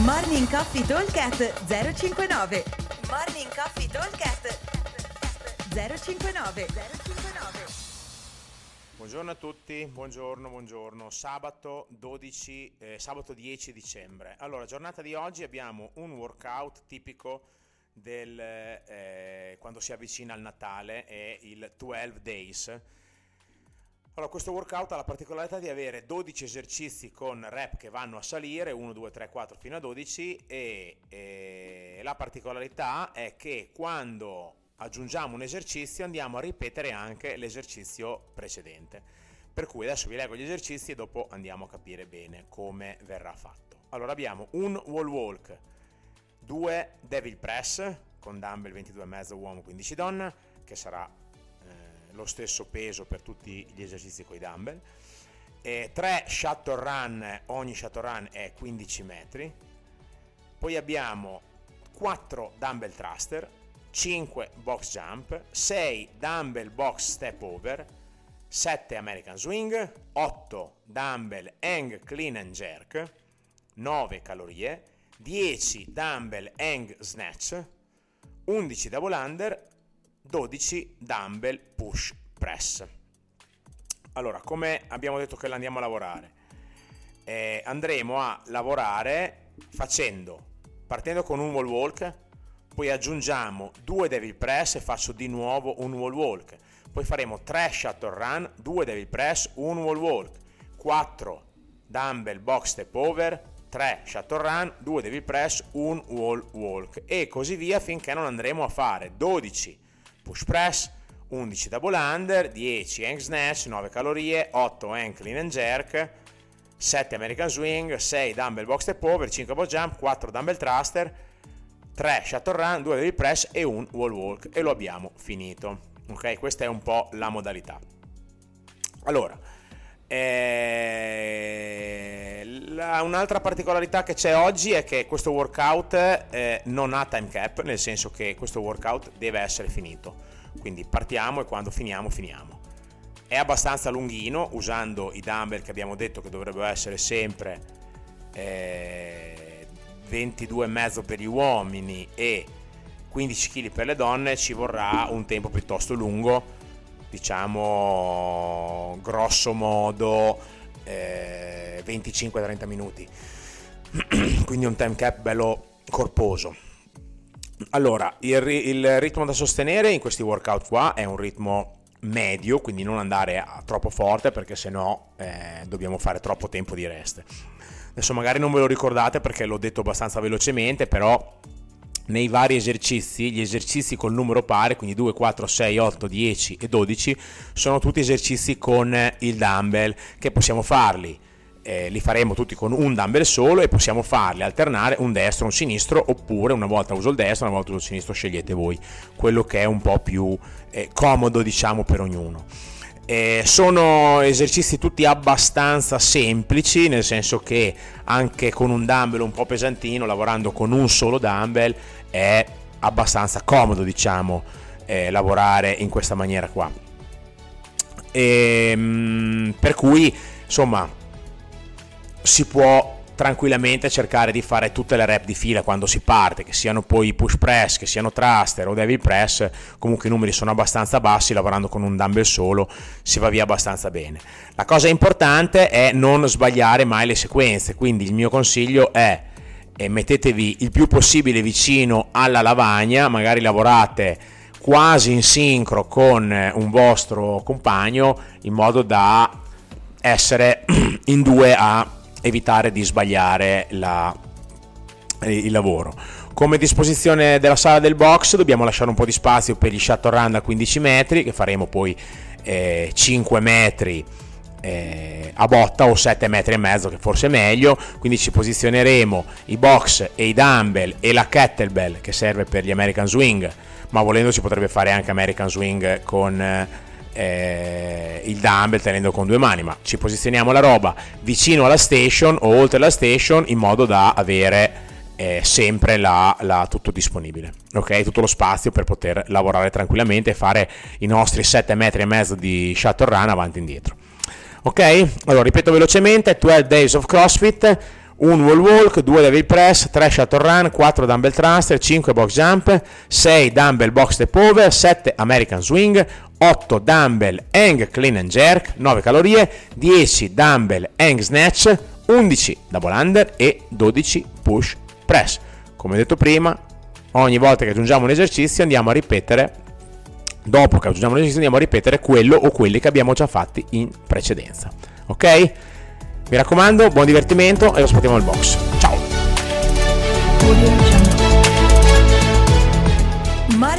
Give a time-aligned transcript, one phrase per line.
[0.00, 2.64] Morning Coffee Talkcast 059
[3.10, 4.58] Morning Coffee Talkcast
[5.68, 7.66] 059 059
[8.96, 11.10] Buongiorno a tutti, buongiorno, buongiorno.
[11.10, 14.36] Sabato 12, eh, sabato 10 dicembre.
[14.38, 17.42] Allora, giornata di oggi abbiamo un workout tipico
[17.92, 22.80] del eh, quando si avvicina al Natale è il 12 days.
[24.14, 28.22] Allora, questo workout ha la particolarità di avere 12 esercizi con rep che vanno a
[28.22, 34.56] salire, 1, 2, 3, 4 fino a 12 e, e la particolarità è che quando
[34.76, 39.02] aggiungiamo un esercizio andiamo a ripetere anche l'esercizio precedente.
[39.54, 43.32] Per cui adesso vi leggo gli esercizi e dopo andiamo a capire bene come verrà
[43.32, 43.76] fatto.
[43.90, 45.58] Allora abbiamo un wall walk,
[46.38, 51.10] due devil press con dumbbell 22,5 uomo 15 donna, che sarà
[52.12, 54.80] lo stesso peso per tutti gli esercizi con i dumbbell,
[55.60, 59.52] e 3 shuttle run, ogni shuttle run è 15 metri,
[60.58, 61.42] poi abbiamo
[61.94, 63.48] 4 dumbbell thruster,
[63.90, 67.84] 5 box jump, 6 dumbbell box step over,
[68.48, 73.12] 7 American swing, 8 dumbbell hang clean and jerk,
[73.74, 74.82] 9 calorie,
[75.18, 77.64] 10 dumbbell hang snatch,
[78.44, 79.68] 11 double under,
[80.22, 82.86] 12 dumbbell push press.
[84.14, 86.32] Allora, come abbiamo detto che andiamo a lavorare?
[87.24, 90.44] Eh, andremo a lavorare facendo,
[90.86, 92.14] partendo con un wall walk,
[92.74, 96.56] poi aggiungiamo due devil press e faccio di nuovo un wall walk,
[96.92, 100.36] poi faremo 3 shuttle run, 2 devil press, un wall walk,
[100.76, 101.44] 4
[101.86, 107.56] dumbbell box step over, 3 shuttle run, 2 devil press, un wall walk e così
[107.56, 109.80] via finché non andremo a fare 12
[110.22, 110.90] push press,
[111.30, 116.10] 11 double under, 10 hang snatch, 9 calorie, 8 hang clean and jerk,
[116.76, 121.12] 7 American swing, 6 dumbbell box step over, 5 box jump, 4 dumbbell thruster,
[121.94, 125.90] 3 shuttle run, 2 devil press e un wall walk e lo abbiamo finito.
[126.08, 127.78] Ok, questa è un po' la modalità.
[129.04, 129.38] Allora,
[130.06, 131.52] eh,
[132.68, 135.94] la, un'altra particolarità che c'è oggi è che questo workout
[136.30, 140.30] eh, non ha time cap, nel senso che questo workout deve essere finito.
[140.58, 142.60] Quindi partiamo e quando finiamo, finiamo.
[143.26, 147.60] È abbastanza lunghino, usando i dumbbell che abbiamo detto che dovrebbero essere sempre
[148.34, 149.66] eh,
[150.10, 152.44] 22,5 per gli uomini e
[153.08, 156.60] 15 kg per le donne, ci vorrà un tempo piuttosto lungo
[157.12, 160.38] diciamo grosso modo
[160.84, 163.06] eh, 25-30 minuti.
[164.44, 166.54] Quindi un time cap bello corposo.
[167.70, 172.82] Allora il, il, ritmo da sostenere in questi workout qua è un ritmo medio quindi
[172.82, 177.22] non andare troppo forte perché sennò eh, dobbiamo fare troppo tempo di rest.
[177.90, 181.40] Adesso magari non ve lo ricordate perché l'ho detto abbastanza velocemente però
[182.12, 186.68] nei vari esercizi, gli esercizi col numero pari, quindi 2, 4, 6, 8, 10 e
[186.68, 187.16] 12,
[187.54, 191.18] sono tutti esercizi con il dumbbell che possiamo farli.
[191.64, 195.52] Eh, li faremo tutti con un dumbbell solo e possiamo farli alternare un destro un
[195.52, 198.76] sinistro oppure una volta uso il destro una volta uso il sinistro scegliete voi
[199.14, 200.36] quello che è un po' più
[200.70, 202.46] eh, comodo diciamo per ognuno
[203.04, 207.74] eh, sono esercizi tutti abbastanza semplici, nel senso che
[208.04, 211.74] anche con un dumbbell un po' pesantino, lavorando con un solo dumbbell,
[212.10, 212.44] è
[212.80, 214.42] abbastanza comodo, diciamo,
[214.86, 216.70] eh, lavorare in questa maniera qua.
[218.10, 220.14] E, ehm, per cui,
[220.44, 220.88] insomma,
[222.22, 226.52] si può tranquillamente cercare di fare tutte le rep di fila quando si parte, che
[226.52, 231.00] siano poi push press, che siano thruster o devil press, comunque i numeri sono abbastanza
[231.00, 232.68] bassi, lavorando con un dumbbell solo
[233.02, 234.18] si va via abbastanza bene.
[234.54, 239.22] La cosa importante è non sbagliare mai le sequenze, quindi il mio consiglio è
[239.76, 244.18] eh, mettetevi il più possibile vicino alla lavagna, magari lavorate
[244.60, 249.28] quasi in sincro con un vostro compagno in modo da
[250.00, 250.64] essere
[251.06, 251.88] in due a
[252.22, 254.14] evitare di sbagliare la,
[255.26, 255.92] il lavoro.
[256.34, 260.10] Come disposizione della sala del box dobbiamo lasciare un po' di spazio per gli shuttle
[260.10, 261.94] run da 15 metri che faremo poi
[262.42, 264.04] eh, 5 metri
[264.62, 269.24] eh, a botta o 7 metri e mezzo che forse è meglio quindi ci posizioneremo
[269.46, 273.50] i box e i dumbbell e la kettlebell che serve per gli American Swing
[273.90, 276.68] ma volendo si potrebbe fare anche American Swing con eh,
[277.12, 282.36] eh, il dumbbell tenendo con due mani, ma ci posizioniamo la roba vicino alla station
[282.40, 288.02] o oltre la station in modo da avere eh, sempre la, la, tutto disponibile, ok?
[288.02, 290.68] Tutto lo spazio per poter lavorare tranquillamente e fare
[290.98, 293.96] i nostri 7 metri e mezzo di shuttle run avanti e indietro.
[294.62, 295.08] Ok?
[295.26, 297.78] Allora ripeto velocemente: 12 days of CrossFit,
[298.16, 302.82] 1 wall walk, 2 devil press, 3 shuttle run, 4 dumbbell thruster, 5 box jump,
[303.08, 306.06] 6 dumbbell box step over, 7 American swing,
[306.42, 311.72] 8 dumbbell hang clean and jerk, 9 calorie, 10 dumbbell hang snatch,
[312.06, 314.74] 11 double under e 12 push
[315.06, 315.38] press.
[315.76, 316.58] Come detto prima,
[317.12, 319.54] ogni volta che aggiungiamo un esercizio andiamo a ripetere
[320.42, 323.64] dopo che aggiungiamo un esercizio andiamo a ripetere quello o quelli che abbiamo già fatti
[323.70, 324.68] in precedenza.
[325.06, 325.52] Ok?
[326.28, 328.58] Mi raccomando, buon divertimento e lo aspettiamo al box.
[328.78, 328.98] Ciao!